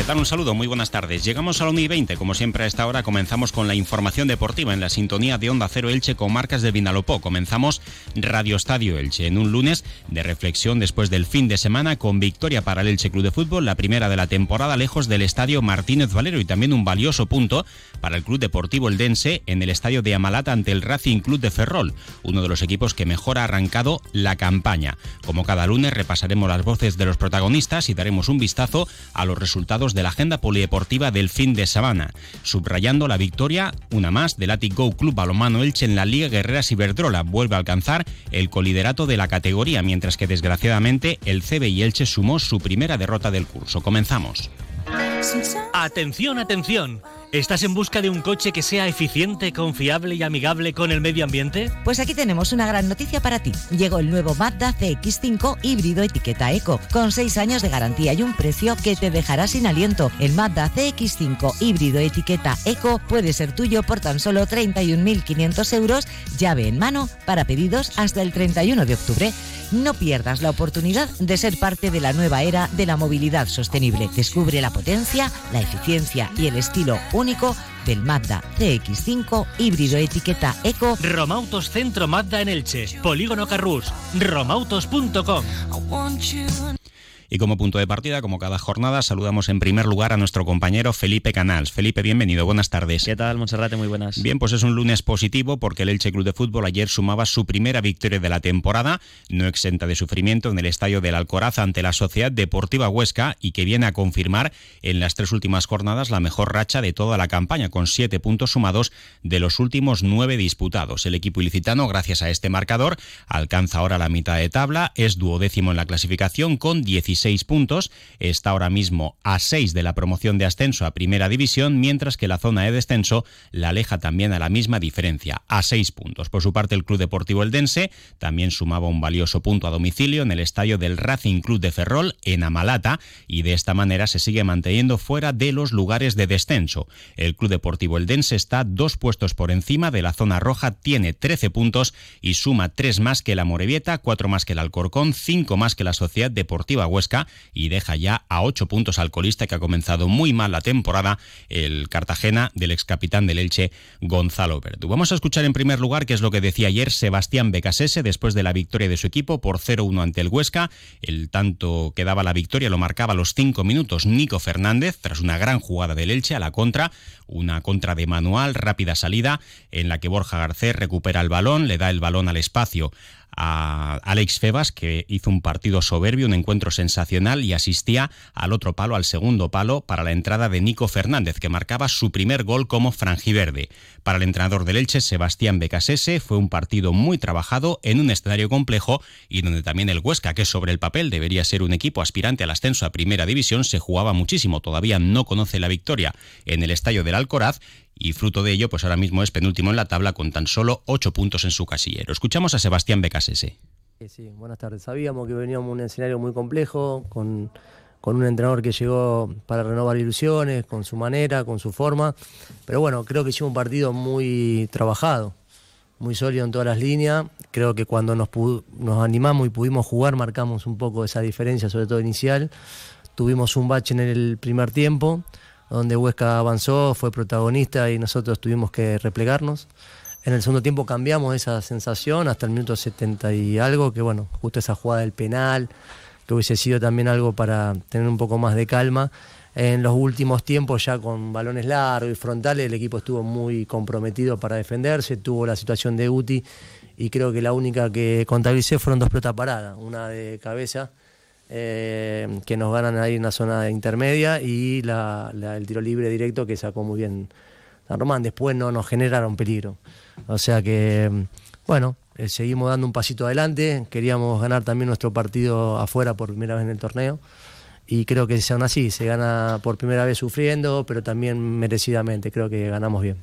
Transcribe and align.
¿Qué 0.00 0.06
tal? 0.06 0.16
Un 0.16 0.24
saludo, 0.24 0.54
muy 0.54 0.66
buenas 0.66 0.90
tardes. 0.90 1.26
Llegamos 1.26 1.60
a 1.60 1.64
la 1.64 1.72
1 1.72 1.80
y 1.80 1.86
20, 1.86 2.16
como 2.16 2.32
siempre 2.32 2.64
a 2.64 2.66
esta 2.66 2.86
hora 2.86 3.02
comenzamos 3.02 3.52
con 3.52 3.68
la 3.68 3.74
información 3.74 4.28
deportiva 4.28 4.72
en 4.72 4.80
la 4.80 4.88
sintonía 4.88 5.36
de 5.36 5.50
Onda 5.50 5.68
Cero 5.68 5.90
Elche 5.90 6.14
con 6.14 6.32
marcas 6.32 6.62
de 6.62 6.70
Vinalopó. 6.70 7.20
Comenzamos 7.20 7.82
Radio 8.14 8.56
Estadio 8.56 8.96
Elche 8.96 9.26
en 9.26 9.36
un 9.36 9.52
lunes 9.52 9.84
de 10.08 10.22
reflexión 10.22 10.78
después 10.78 11.10
del 11.10 11.26
fin 11.26 11.48
de 11.48 11.58
semana 11.58 11.96
con 11.96 12.18
victoria 12.18 12.62
para 12.62 12.80
el 12.80 12.88
Elche 12.88 13.10
Club 13.10 13.24
de 13.24 13.30
Fútbol, 13.30 13.66
la 13.66 13.74
primera 13.74 14.08
de 14.08 14.16
la 14.16 14.26
temporada 14.26 14.78
lejos 14.78 15.06
del 15.06 15.20
estadio 15.20 15.60
Martínez 15.60 16.14
Valero 16.14 16.40
y 16.40 16.46
también 16.46 16.72
un 16.72 16.82
valioso 16.82 17.26
punto 17.26 17.66
para 18.00 18.16
el 18.16 18.24
Club 18.24 18.38
Deportivo 18.38 18.88
Eldense 18.88 19.42
en 19.44 19.62
el 19.62 19.68
estadio 19.68 20.00
de 20.00 20.14
Amalata 20.14 20.52
ante 20.52 20.72
el 20.72 20.80
Racing 20.80 21.20
Club 21.20 21.40
de 21.40 21.50
Ferrol, 21.50 21.92
uno 22.22 22.40
de 22.40 22.48
los 22.48 22.62
equipos 22.62 22.94
que 22.94 23.04
mejor 23.04 23.36
ha 23.36 23.44
arrancado 23.44 24.00
la 24.14 24.36
campaña. 24.36 24.96
Como 25.26 25.44
cada 25.44 25.66
lunes 25.66 25.92
repasaremos 25.92 26.48
las 26.48 26.64
voces 26.64 26.96
de 26.96 27.04
los 27.04 27.18
protagonistas 27.18 27.90
y 27.90 27.94
daremos 27.94 28.30
un 28.30 28.38
vistazo 28.38 28.88
a 29.12 29.26
los 29.26 29.36
resultados 29.36 29.89
de 29.94 30.02
la 30.02 30.10
agenda 30.10 30.38
polideportiva 30.38 31.10
del 31.10 31.28
fin 31.28 31.54
de 31.54 31.66
semana, 31.66 32.12
subrayando 32.42 33.08
la 33.08 33.16
victoria, 33.16 33.72
una 33.90 34.10
más, 34.10 34.36
del 34.36 34.50
Atic 34.50 34.74
Club 34.74 35.14
Balomano 35.14 35.62
Elche 35.62 35.84
en 35.84 35.96
la 35.96 36.04
Liga 36.04 36.28
Guerreras 36.28 36.72
Iberdrola. 36.72 37.22
Vuelve 37.22 37.54
a 37.56 37.58
alcanzar 37.58 38.04
el 38.30 38.50
coliderato 38.50 39.06
de 39.06 39.16
la 39.16 39.28
categoría, 39.28 39.82
mientras 39.82 40.16
que 40.16 40.26
desgraciadamente 40.26 41.18
el 41.24 41.42
CB 41.42 41.68
y 41.68 41.82
Elche 41.82 42.06
sumó 42.06 42.38
su 42.38 42.58
primera 42.58 42.98
derrota 42.98 43.30
del 43.30 43.46
curso. 43.46 43.80
Comenzamos. 43.80 44.50
Atención, 45.72 46.38
atención. 46.38 47.00
¿Estás 47.32 47.62
en 47.62 47.74
busca 47.74 48.02
de 48.02 48.10
un 48.10 48.22
coche 48.22 48.50
que 48.50 48.60
sea 48.60 48.88
eficiente, 48.88 49.52
confiable 49.52 50.16
y 50.16 50.22
amigable 50.24 50.72
con 50.72 50.90
el 50.90 51.00
medio 51.00 51.22
ambiente? 51.22 51.70
Pues 51.84 52.00
aquí 52.00 52.12
tenemos 52.12 52.52
una 52.52 52.66
gran 52.66 52.88
noticia 52.88 53.20
para 53.20 53.38
ti. 53.38 53.52
Llegó 53.70 54.00
el 54.00 54.10
nuevo 54.10 54.34
Mazda 54.34 54.74
CX5 54.76 55.58
híbrido 55.62 56.02
etiqueta 56.02 56.50
Eco, 56.50 56.80
con 56.92 57.12
6 57.12 57.38
años 57.38 57.62
de 57.62 57.68
garantía 57.68 58.14
y 58.14 58.22
un 58.24 58.34
precio 58.34 58.76
que 58.82 58.96
te 58.96 59.12
dejará 59.12 59.46
sin 59.46 59.68
aliento. 59.68 60.10
El 60.18 60.32
Mazda 60.32 60.72
CX5 60.74 61.54
híbrido 61.60 62.00
etiqueta 62.00 62.58
Eco 62.64 63.00
puede 63.08 63.32
ser 63.32 63.54
tuyo 63.54 63.84
por 63.84 64.00
tan 64.00 64.18
solo 64.18 64.44
31.500 64.44 65.72
euros, 65.74 66.08
llave 66.36 66.66
en 66.66 66.80
mano, 66.80 67.08
para 67.26 67.44
pedidos 67.44 67.96
hasta 67.96 68.22
el 68.22 68.32
31 68.32 68.86
de 68.86 68.94
octubre. 68.94 69.32
No 69.70 69.94
pierdas 69.94 70.42
la 70.42 70.50
oportunidad 70.50 71.08
de 71.20 71.36
ser 71.36 71.56
parte 71.56 71.92
de 71.92 72.00
la 72.00 72.12
nueva 72.12 72.42
era 72.42 72.68
de 72.72 72.86
la 72.86 72.96
movilidad 72.96 73.46
sostenible. 73.46 74.10
Descubre 74.16 74.60
la 74.60 74.70
potencia, 74.70 75.30
la 75.52 75.60
eficiencia 75.60 76.28
y 76.36 76.48
el 76.48 76.56
estilo 76.56 76.98
único 77.20 77.54
del 77.86 78.02
Mazda 78.02 78.42
CX5 78.58 79.46
híbrido 79.58 79.96
etiqueta 79.98 80.56
Eco. 80.64 80.96
Romautos 81.00 81.70
Centro 81.70 82.08
Mazda 82.08 82.40
en 82.40 82.48
Elche, 82.48 82.86
Polígono 83.02 83.46
Carrús, 83.46 83.92
romautos.com. 84.18 85.44
Y 87.32 87.38
como 87.38 87.56
punto 87.56 87.78
de 87.78 87.86
partida, 87.86 88.22
como 88.22 88.40
cada 88.40 88.58
jornada, 88.58 89.02
saludamos 89.02 89.48
en 89.48 89.60
primer 89.60 89.86
lugar 89.86 90.12
a 90.12 90.16
nuestro 90.16 90.44
compañero 90.44 90.92
Felipe 90.92 91.32
Canals. 91.32 91.70
Felipe, 91.70 92.02
bienvenido, 92.02 92.44
buenas 92.44 92.70
tardes. 92.70 93.04
¿Qué 93.04 93.14
tal, 93.14 93.38
Monserrate? 93.38 93.76
Muy 93.76 93.86
buenas. 93.86 94.20
Bien, 94.20 94.40
pues 94.40 94.50
es 94.50 94.64
un 94.64 94.74
lunes 94.74 95.02
positivo 95.02 95.56
porque 95.58 95.84
el 95.84 95.90
Elche 95.90 96.10
Club 96.10 96.24
de 96.24 96.32
Fútbol 96.32 96.66
ayer 96.66 96.88
sumaba 96.88 97.26
su 97.26 97.46
primera 97.46 97.80
victoria 97.80 98.18
de 98.18 98.28
la 98.28 98.40
temporada, 98.40 99.00
no 99.28 99.46
exenta 99.46 99.86
de 99.86 99.94
sufrimiento 99.94 100.50
en 100.50 100.58
el 100.58 100.66
estadio 100.66 101.00
del 101.00 101.14
Alcoraz 101.14 101.60
ante 101.60 101.82
la 101.82 101.92
Sociedad 101.92 102.32
Deportiva 102.32 102.88
Huesca 102.88 103.36
y 103.40 103.52
que 103.52 103.64
viene 103.64 103.86
a 103.86 103.92
confirmar 103.92 104.52
en 104.82 104.98
las 104.98 105.14
tres 105.14 105.30
últimas 105.30 105.66
jornadas 105.66 106.10
la 106.10 106.18
mejor 106.18 106.52
racha 106.52 106.82
de 106.82 106.92
toda 106.92 107.16
la 107.16 107.28
campaña, 107.28 107.68
con 107.68 107.86
siete 107.86 108.18
puntos 108.18 108.50
sumados 108.50 108.90
de 109.22 109.38
los 109.38 109.60
últimos 109.60 110.02
nueve 110.02 110.36
disputados. 110.36 111.06
El 111.06 111.14
equipo 111.14 111.40
ilicitano, 111.40 111.86
gracias 111.86 112.22
a 112.22 112.30
este 112.30 112.48
marcador, 112.48 112.96
alcanza 113.28 113.78
ahora 113.78 113.98
la 113.98 114.08
mitad 114.08 114.36
de 114.36 114.48
tabla, 114.48 114.90
es 114.96 115.16
duodécimo 115.16 115.70
en 115.70 115.76
la 115.76 115.86
clasificación 115.86 116.56
con 116.56 116.82
16 116.82 117.19
puntos, 117.46 117.90
está 118.18 118.50
ahora 118.50 118.70
mismo 118.70 119.16
a 119.22 119.38
6 119.38 119.72
de 119.72 119.82
la 119.82 119.94
promoción 119.94 120.38
de 120.38 120.44
ascenso 120.44 120.86
a 120.86 120.92
Primera 120.92 121.28
División, 121.28 121.80
mientras 121.80 122.16
que 122.16 122.28
la 122.28 122.38
zona 122.38 122.62
de 122.62 122.72
descenso 122.72 123.24
la 123.50 123.70
aleja 123.70 123.98
también 123.98 124.32
a 124.32 124.38
la 124.38 124.48
misma 124.48 124.80
diferencia, 124.80 125.42
a 125.48 125.62
6 125.62 125.92
puntos. 125.92 126.28
Por 126.28 126.42
su 126.42 126.52
parte, 126.52 126.74
el 126.74 126.84
Club 126.84 126.98
Deportivo 126.98 127.42
Eldense 127.42 127.90
también 128.18 128.50
sumaba 128.50 128.88
un 128.88 129.00
valioso 129.00 129.40
punto 129.40 129.66
a 129.66 129.70
domicilio 129.70 130.22
en 130.22 130.32
el 130.32 130.40
estadio 130.40 130.78
del 130.78 130.96
Racing 130.96 131.40
Club 131.40 131.60
de 131.60 131.72
Ferrol, 131.72 132.16
en 132.24 132.42
Amalata, 132.42 133.00
y 133.26 133.42
de 133.42 133.52
esta 133.52 133.74
manera 133.74 134.06
se 134.06 134.18
sigue 134.18 134.44
manteniendo 134.44 134.98
fuera 134.98 135.32
de 135.32 135.52
los 135.52 135.72
lugares 135.72 136.16
de 136.16 136.26
descenso. 136.26 136.88
El 137.16 137.36
Club 137.36 137.50
Deportivo 137.50 137.98
Eldense 137.98 138.36
está 138.36 138.64
dos 138.64 138.96
puestos 138.96 139.34
por 139.34 139.50
encima 139.50 139.90
de 139.90 140.02
la 140.02 140.12
zona 140.12 140.40
roja, 140.40 140.72
tiene 140.72 141.12
13 141.12 141.50
puntos 141.50 141.94
y 142.20 142.34
suma 142.34 142.68
3 142.68 143.00
más 143.00 143.22
que 143.22 143.34
la 143.34 143.44
Morevieta, 143.44 143.98
4 143.98 144.28
más 144.28 144.44
que 144.44 144.52
el 144.52 144.58
Alcorcón, 144.58 145.14
5 145.14 145.56
más 145.56 145.74
que 145.74 145.84
la 145.84 145.92
Sociedad 145.92 146.30
Deportiva 146.30 146.86
Huesca, 146.86 147.09
y 147.52 147.68
deja 147.68 147.96
ya 147.96 148.24
a 148.28 148.42
ocho 148.42 148.66
puntos 148.66 148.98
al 148.98 149.10
colista 149.10 149.46
que 149.46 149.54
ha 149.54 149.58
comenzado 149.58 150.08
muy 150.08 150.32
mal 150.32 150.52
la 150.52 150.60
temporada, 150.60 151.18
el 151.48 151.88
Cartagena 151.88 152.50
del 152.54 152.70
ex 152.70 152.84
capitán 152.84 153.26
del 153.26 153.38
Elche, 153.38 153.72
Gonzalo 154.00 154.60
Verdú. 154.60 154.88
Vamos 154.88 155.12
a 155.12 155.14
escuchar 155.14 155.44
en 155.44 155.52
primer 155.52 155.80
lugar 155.80 156.06
qué 156.06 156.14
es 156.14 156.20
lo 156.20 156.30
que 156.30 156.40
decía 156.40 156.68
ayer 156.68 156.90
Sebastián 156.90 157.52
Becasese 157.52 158.02
después 158.02 158.34
de 158.34 158.42
la 158.42 158.52
victoria 158.52 158.88
de 158.88 158.96
su 158.96 159.06
equipo 159.06 159.40
por 159.40 159.58
0-1 159.58 160.02
ante 160.02 160.20
el 160.20 160.28
Huesca. 160.28 160.70
El 161.02 161.30
tanto 161.30 161.92
que 161.94 162.04
daba 162.04 162.22
la 162.22 162.32
victoria 162.32 162.70
lo 162.70 162.78
marcaba 162.78 163.12
a 163.12 163.16
los 163.16 163.34
cinco 163.34 163.64
minutos 163.64 164.06
Nico 164.06 164.38
Fernández 164.38 164.98
tras 165.00 165.20
una 165.20 165.38
gran 165.38 165.60
jugada 165.60 165.94
del 165.94 166.10
Elche 166.10 166.34
a 166.34 166.40
la 166.40 166.52
contra, 166.52 166.92
una 167.26 167.60
contra 167.60 167.94
de 167.94 168.06
manual, 168.06 168.54
rápida 168.54 168.94
salida 168.94 169.40
en 169.70 169.88
la 169.88 169.98
que 169.98 170.08
Borja 170.08 170.38
Garcés 170.38 170.76
recupera 170.76 171.20
el 171.20 171.28
balón, 171.28 171.68
le 171.68 171.78
da 171.78 171.90
el 171.90 172.00
balón 172.00 172.28
al 172.28 172.36
espacio 172.36 172.92
a 173.42 173.94
Alex 174.02 174.38
Febas, 174.38 174.70
que 174.70 175.06
hizo 175.08 175.30
un 175.30 175.40
partido 175.40 175.80
soberbio, 175.80 176.26
un 176.26 176.34
encuentro 176.34 176.70
sensacional 176.70 177.42
y 177.42 177.54
asistía 177.54 178.10
al 178.34 178.52
otro 178.52 178.74
palo, 178.74 178.96
al 178.96 179.04
segundo 179.06 179.50
palo, 179.50 179.80
para 179.80 180.04
la 180.04 180.12
entrada 180.12 180.50
de 180.50 180.60
Nico 180.60 180.88
Fernández, 180.88 181.40
que 181.40 181.48
marcaba 181.48 181.88
su 181.88 182.10
primer 182.10 182.44
gol 182.44 182.68
como 182.68 182.92
franjiverde. 182.92 183.70
Para 184.02 184.18
el 184.18 184.24
entrenador 184.24 184.66
del 184.66 184.76
Elche, 184.76 185.00
Sebastián 185.00 185.58
Becasese, 185.58 186.20
fue 186.20 186.36
un 186.36 186.50
partido 186.50 186.92
muy 186.92 187.16
trabajado 187.16 187.80
en 187.82 188.00
un 188.00 188.10
escenario 188.10 188.50
complejo 188.50 189.02
y 189.30 189.40
donde 189.40 189.62
también 189.62 189.88
el 189.88 190.00
Huesca, 190.04 190.34
que 190.34 190.44
sobre 190.44 190.72
el 190.72 190.78
papel 190.78 191.08
debería 191.08 191.42
ser 191.44 191.62
un 191.62 191.72
equipo 191.72 192.02
aspirante 192.02 192.44
al 192.44 192.50
ascenso 192.50 192.84
a 192.84 192.92
Primera 192.92 193.24
División, 193.24 193.64
se 193.64 193.78
jugaba 193.78 194.12
muchísimo. 194.12 194.60
Todavía 194.60 194.98
no 194.98 195.24
conoce 195.24 195.60
la 195.60 195.68
victoria 195.68 196.14
en 196.44 196.62
el 196.62 196.70
estadio 196.70 197.04
del 197.04 197.14
Alcoraz 197.14 197.60
y 198.00 198.14
fruto 198.14 198.42
de 198.42 198.50
ello, 198.52 198.68
pues 198.68 198.82
ahora 198.82 198.96
mismo 198.96 199.22
es 199.22 199.30
penúltimo 199.30 199.70
en 199.70 199.76
la 199.76 199.84
tabla 199.84 200.14
con 200.14 200.32
tan 200.32 200.46
solo 200.46 200.82
ocho 200.86 201.12
puntos 201.12 201.44
en 201.44 201.50
su 201.50 201.66
casillero. 201.66 202.12
Escuchamos 202.12 202.54
a 202.54 202.58
Sebastián 202.58 203.02
Becasese. 203.02 203.58
Sí, 204.08 204.30
buenas 204.30 204.56
tardes. 204.56 204.82
Sabíamos 204.82 205.28
que 205.28 205.34
veníamos 205.34 205.66
en 205.66 205.72
un 205.72 205.80
escenario 205.80 206.18
muy 206.18 206.32
complejo, 206.32 207.04
con, 207.10 207.50
con 208.00 208.16
un 208.16 208.24
entrenador 208.24 208.62
que 208.62 208.72
llegó 208.72 209.34
para 209.46 209.62
renovar 209.62 209.98
ilusiones, 209.98 210.64
con 210.64 210.84
su 210.84 210.96
manera, 210.96 211.44
con 211.44 211.58
su 211.58 211.70
forma, 211.70 212.14
pero 212.64 212.80
bueno, 212.80 213.04
creo 213.04 213.22
que 213.22 213.30
hicimos 213.30 213.48
un 213.48 213.54
partido 213.54 213.92
muy 213.92 214.68
trabajado, 214.72 215.34
muy 215.98 216.14
sólido 216.14 216.46
en 216.46 216.50
todas 216.50 216.66
las 216.66 216.78
líneas. 216.78 217.26
Creo 217.50 217.74
que 217.74 217.84
cuando 217.84 218.16
nos, 218.16 218.30
nos 218.78 219.04
animamos 219.04 219.46
y 219.46 219.50
pudimos 219.50 219.84
jugar, 219.84 220.16
marcamos 220.16 220.66
un 220.66 220.78
poco 220.78 221.04
esa 221.04 221.20
diferencia, 221.20 221.68
sobre 221.68 221.86
todo 221.86 222.00
inicial. 222.00 222.50
Tuvimos 223.14 223.54
un 223.56 223.68
bache 223.68 223.92
en 223.92 224.00
el 224.00 224.38
primer 224.38 224.70
tiempo, 224.70 225.22
donde 225.70 225.96
Huesca 225.96 226.38
avanzó, 226.38 226.94
fue 226.94 227.10
protagonista 227.10 227.90
y 227.90 227.98
nosotros 227.98 228.40
tuvimos 228.40 228.70
que 228.70 228.98
replegarnos. 228.98 229.68
En 230.24 230.34
el 230.34 230.42
segundo 230.42 230.62
tiempo 230.62 230.84
cambiamos 230.84 231.34
esa 231.34 231.62
sensación 231.62 232.28
hasta 232.28 232.44
el 232.46 232.52
minuto 232.52 232.76
70 232.76 233.32
y 233.32 233.58
algo, 233.58 233.92
que 233.92 234.02
bueno, 234.02 234.28
justo 234.42 234.58
esa 234.58 234.74
jugada 234.74 235.00
del 235.00 235.12
penal, 235.12 235.68
que 236.26 236.34
hubiese 236.34 236.56
sido 236.56 236.78
también 236.78 237.08
algo 237.08 237.32
para 237.32 237.74
tener 237.88 238.06
un 238.06 238.18
poco 238.18 238.36
más 238.36 238.54
de 238.54 238.66
calma. 238.66 239.10
En 239.54 239.82
los 239.82 239.94
últimos 239.94 240.44
tiempos, 240.44 240.84
ya 240.84 240.98
con 240.98 241.32
balones 241.32 241.64
largos 241.64 242.12
y 242.12 242.14
frontales, 242.14 242.66
el 242.66 242.74
equipo 242.74 242.98
estuvo 242.98 243.22
muy 243.22 243.64
comprometido 243.64 244.38
para 244.38 244.56
defenderse, 244.56 245.16
tuvo 245.16 245.46
la 245.46 245.56
situación 245.56 245.96
de 245.96 246.10
Uti 246.10 246.44
y 246.96 247.10
creo 247.10 247.32
que 247.32 247.40
la 247.40 247.52
única 247.52 247.90
que 247.90 248.24
contabilicé 248.28 248.78
fueron 248.78 248.98
dos 248.98 249.08
pelotas 249.08 249.32
paradas, 249.32 249.76
una 249.78 250.08
de 250.08 250.38
cabeza 250.42 250.90
eh, 251.52 252.40
que 252.46 252.56
nos 252.56 252.72
ganan 252.72 252.96
ahí 252.96 253.16
en 253.16 253.24
la 253.24 253.32
zona 253.32 253.68
intermedia 253.70 254.40
y 254.40 254.82
el 254.84 255.66
tiro 255.66 255.80
libre 255.80 256.08
directo 256.08 256.46
que 256.46 256.56
sacó 256.56 256.84
muy 256.84 256.98
bien 256.98 257.28
San 257.88 257.98
Román. 257.98 258.22
Después 258.22 258.54
no 258.54 258.70
nos 258.70 258.86
generaron 258.86 259.34
peligro. 259.36 259.76
O 260.28 260.38
sea 260.38 260.62
que, 260.62 261.26
bueno, 261.66 261.96
eh, 262.16 262.28
seguimos 262.28 262.70
dando 262.70 262.86
un 262.86 262.92
pasito 262.92 263.26
adelante. 263.26 263.84
Queríamos 263.90 264.40
ganar 264.40 264.62
también 264.62 264.86
nuestro 264.86 265.12
partido 265.12 265.78
afuera 265.78 266.14
por 266.14 266.28
primera 266.28 266.54
vez 266.54 266.64
en 266.64 266.70
el 266.70 266.78
torneo. 266.78 267.18
Y 267.90 268.04
creo 268.04 268.28
que 268.28 268.40
son 268.40 268.62
así, 268.62 268.92
se 268.92 269.04
gana 269.04 269.58
por 269.64 269.76
primera 269.76 270.04
vez 270.04 270.16
sufriendo, 270.16 270.86
pero 270.86 271.02
también 271.02 271.40
merecidamente, 271.58 272.30
creo 272.30 272.48
que 272.48 272.70
ganamos 272.70 273.02
bien. 273.02 273.16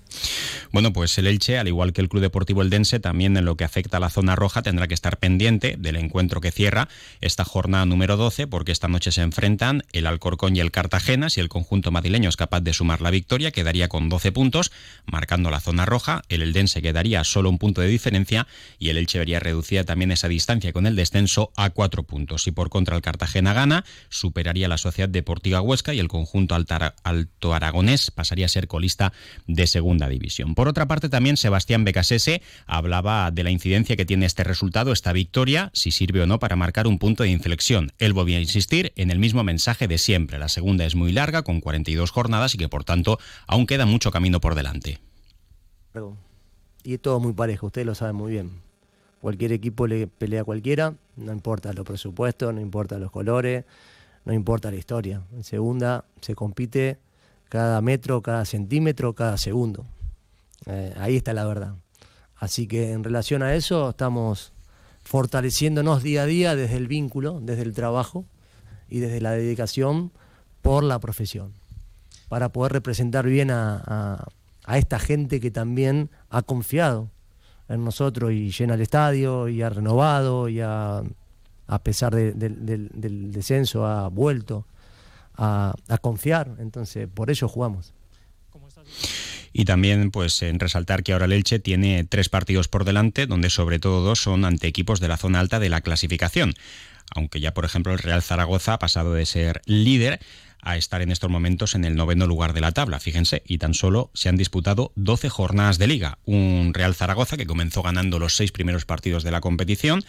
Bueno, 0.73 0.91
pues 0.91 1.17
el 1.17 1.27
Elche, 1.27 1.57
al 1.57 1.69
igual 1.69 1.93
que 1.93 2.01
el 2.01 2.09
Club 2.09 2.21
Deportivo 2.21 2.61
Eldense, 2.61 2.99
también 2.99 3.37
en 3.37 3.45
lo 3.45 3.55
que 3.55 3.63
afecta 3.63 3.95
a 3.95 3.99
la 4.01 4.09
zona 4.09 4.35
roja 4.35 4.61
tendrá 4.61 4.89
que 4.89 4.93
estar 4.93 5.17
pendiente 5.17 5.77
del 5.79 5.95
encuentro 5.95 6.41
que 6.41 6.51
cierra 6.51 6.89
esta 7.21 7.45
jornada 7.45 7.85
número 7.85 8.17
12, 8.17 8.47
porque 8.47 8.73
esta 8.73 8.89
noche 8.89 9.13
se 9.13 9.21
enfrentan 9.21 9.83
el 9.93 10.05
Alcorcón 10.05 10.57
y 10.57 10.59
el 10.59 10.71
Cartagena. 10.71 11.29
Si 11.29 11.39
el 11.39 11.47
conjunto 11.47 11.91
madrileño 11.91 12.27
es 12.27 12.35
capaz 12.35 12.59
de 12.59 12.73
sumar 12.73 12.99
la 12.99 13.09
victoria, 13.09 13.51
quedaría 13.51 13.87
con 13.87 14.09
12 14.09 14.33
puntos, 14.33 14.73
marcando 15.05 15.49
la 15.49 15.61
zona 15.61 15.85
roja. 15.85 16.23
El 16.27 16.41
Eldense 16.41 16.81
quedaría 16.81 17.23
solo 17.23 17.49
un 17.49 17.57
punto 17.57 17.79
de 17.79 17.87
diferencia 17.87 18.47
y 18.79 18.89
el 18.89 18.97
Elche 18.97 19.19
vería 19.19 19.39
reducida 19.39 19.85
también 19.85 20.11
esa 20.11 20.27
distancia 20.27 20.73
con 20.73 20.85
el 20.85 20.97
descenso 20.97 21.53
a 21.55 21.69
cuatro 21.69 22.03
puntos. 22.03 22.47
Y 22.47 22.51
por 22.51 22.69
contra 22.69 22.97
el 22.97 23.01
Cartagena 23.01 23.53
gana, 23.53 23.85
superaría 24.09 24.56
la 24.65 24.77
Sociedad 24.77 25.09
Deportiva 25.09 25.61
Huesca 25.61 25.93
y 25.93 25.99
el 25.99 26.07
conjunto 26.07 26.55
alto 26.55 27.53
aragonés 27.53 28.11
pasaría 28.11 28.47
a 28.47 28.49
ser 28.49 28.67
colista 28.67 29.13
de 29.45 29.67
segunda 29.67 30.09
división. 30.09 30.55
Por 30.55 30.67
otra 30.67 30.87
parte, 30.87 31.09
también 31.09 31.37
Sebastián 31.37 31.83
Becasese 31.83 32.41
hablaba 32.65 33.29
de 33.31 33.43
la 33.43 33.51
incidencia 33.51 33.95
que 33.95 34.05
tiene 34.05 34.25
este 34.25 34.43
resultado, 34.43 34.91
esta 34.91 35.13
victoria, 35.13 35.69
si 35.73 35.91
sirve 35.91 36.21
o 36.21 36.25
no 36.25 36.39
para 36.39 36.55
marcar 36.55 36.87
un 36.87 36.97
punto 36.97 37.23
de 37.23 37.29
inflexión. 37.29 37.91
Él 37.99 38.13
volvía 38.13 38.37
a 38.37 38.41
insistir 38.41 38.93
en 38.95 39.11
el 39.11 39.19
mismo 39.19 39.43
mensaje 39.43 39.87
de 39.87 39.97
siempre. 39.97 40.39
La 40.39 40.49
segunda 40.49 40.85
es 40.85 40.95
muy 40.95 41.11
larga, 41.11 41.43
con 41.43 41.61
42 41.61 42.11
jornadas 42.11 42.55
y 42.55 42.57
que 42.57 42.69
por 42.69 42.83
tanto 42.83 43.19
aún 43.45 43.67
queda 43.67 43.85
mucho 43.85 44.11
camino 44.11 44.39
por 44.39 44.55
delante. 44.55 44.99
Y 46.83 46.97
todo 46.99 47.19
muy 47.19 47.33
parejo, 47.33 47.67
ustedes 47.67 47.87
lo 47.87 47.95
saben 47.95 48.15
muy 48.15 48.31
bien. 48.31 48.61
Cualquier 49.21 49.51
equipo 49.51 49.87
le 49.87 50.07
pelea 50.07 50.41
a 50.41 50.43
cualquiera, 50.43 50.93
no 51.15 51.33
importa 51.33 51.73
los 51.73 51.85
presupuestos, 51.85 52.53
no 52.53 52.61
importa 52.61 52.99
los 52.99 53.11
colores, 53.11 53.65
no 54.27 54.33
importa 54.33 54.69
la 54.69 54.75
historia. 54.75 55.21
En 55.31 55.45
segunda 55.45 56.03
se 56.19 56.35
compite 56.35 56.99
cada 57.47 57.79
metro, 57.79 58.21
cada 58.21 58.43
centímetro, 58.43 59.13
cada 59.13 59.37
segundo. 59.37 59.85
Eh, 60.65 60.93
ahí 60.99 61.15
está 61.15 61.33
la 61.33 61.45
verdad. 61.45 61.75
Así 62.35 62.67
que 62.67 62.91
en 62.91 63.05
relación 63.05 63.41
a 63.41 63.55
eso 63.55 63.91
estamos 63.91 64.51
fortaleciéndonos 65.05 66.03
día 66.03 66.23
a 66.23 66.25
día 66.25 66.55
desde 66.57 66.75
el 66.75 66.89
vínculo, 66.89 67.39
desde 67.41 67.61
el 67.61 67.73
trabajo 67.73 68.25
y 68.89 68.99
desde 68.99 69.21
la 69.21 69.31
dedicación 69.31 70.11
por 70.61 70.83
la 70.83 70.99
profesión, 70.99 71.53
para 72.27 72.49
poder 72.49 72.73
representar 72.73 73.25
bien 73.25 73.49
a, 73.49 74.27
a 74.65 74.77
esta 74.77 74.99
gente 74.99 75.39
que 75.39 75.51
también 75.51 76.09
ha 76.29 76.41
confiado 76.41 77.09
en 77.69 77.85
nosotros 77.85 78.33
y 78.33 78.51
llena 78.51 78.73
el 78.73 78.81
estadio 78.81 79.47
y 79.47 79.61
ha 79.61 79.69
renovado 79.69 80.49
y 80.49 80.59
ha 80.59 81.01
a 81.67 81.79
pesar 81.79 82.15
del 82.15 83.31
descenso, 83.31 83.85
ha 83.85 84.07
vuelto 84.09 84.65
a, 85.35 85.75
confiar. 86.01 86.55
Entonces, 86.59 87.07
por 87.13 87.29
eso 87.29 87.47
jugamos. 87.47 87.93
Y 89.53 89.65
también, 89.65 90.11
pues, 90.11 90.41
en 90.41 90.59
resaltar 90.59 91.03
que 91.03 91.13
ahora 91.13 91.25
el 91.25 91.33
Elche 91.33 91.59
tiene 91.59 92.03
tres 92.03 92.29
partidos 92.29 92.67
por 92.67 92.85
delante, 92.85 93.25
donde 93.25 93.49
sobre 93.49 93.79
todo 93.79 94.01
dos 94.01 94.21
son 94.21 94.45
ante 94.45 94.67
equipos 94.67 94.99
de 94.99 95.07
la 95.07 95.17
zona 95.17 95.39
alta 95.39 95.59
de 95.59 95.69
la 95.69 95.81
clasificación. 95.81 96.53
Aunque 97.15 97.39
ya, 97.39 97.53
por 97.53 97.65
ejemplo, 97.65 97.93
el 97.93 97.99
Real 97.99 98.21
Zaragoza 98.21 98.73
ha 98.73 98.79
pasado 98.79 99.13
de 99.13 99.25
ser 99.25 99.61
líder 99.65 100.19
a 100.61 100.75
estar 100.75 101.01
en 101.01 101.11
estos 101.11 101.29
momentos 101.29 101.75
en 101.75 101.85
el 101.85 101.95
noveno 101.95 102.27
lugar 102.27 102.53
de 102.53 102.61
la 102.61 102.71
tabla, 102.71 102.99
fíjense, 102.99 103.41
y 103.45 103.57
tan 103.57 103.73
solo 103.73 104.11
se 104.13 104.27
han 104.27 104.35
disputado 104.35 104.91
12 104.95 105.29
jornadas 105.29 105.77
de 105.77 105.87
liga. 105.87 106.17
Un 106.25 106.73
Real 106.73 106.95
Zaragoza 106.95 107.37
que 107.37 107.45
comenzó 107.45 107.83
ganando 107.83 108.19
los 108.19 108.35
seis 108.35 108.51
primeros 108.51 108.85
partidos 108.85 109.23
de 109.23 109.31
la 109.31 109.39
competición, 109.39 110.03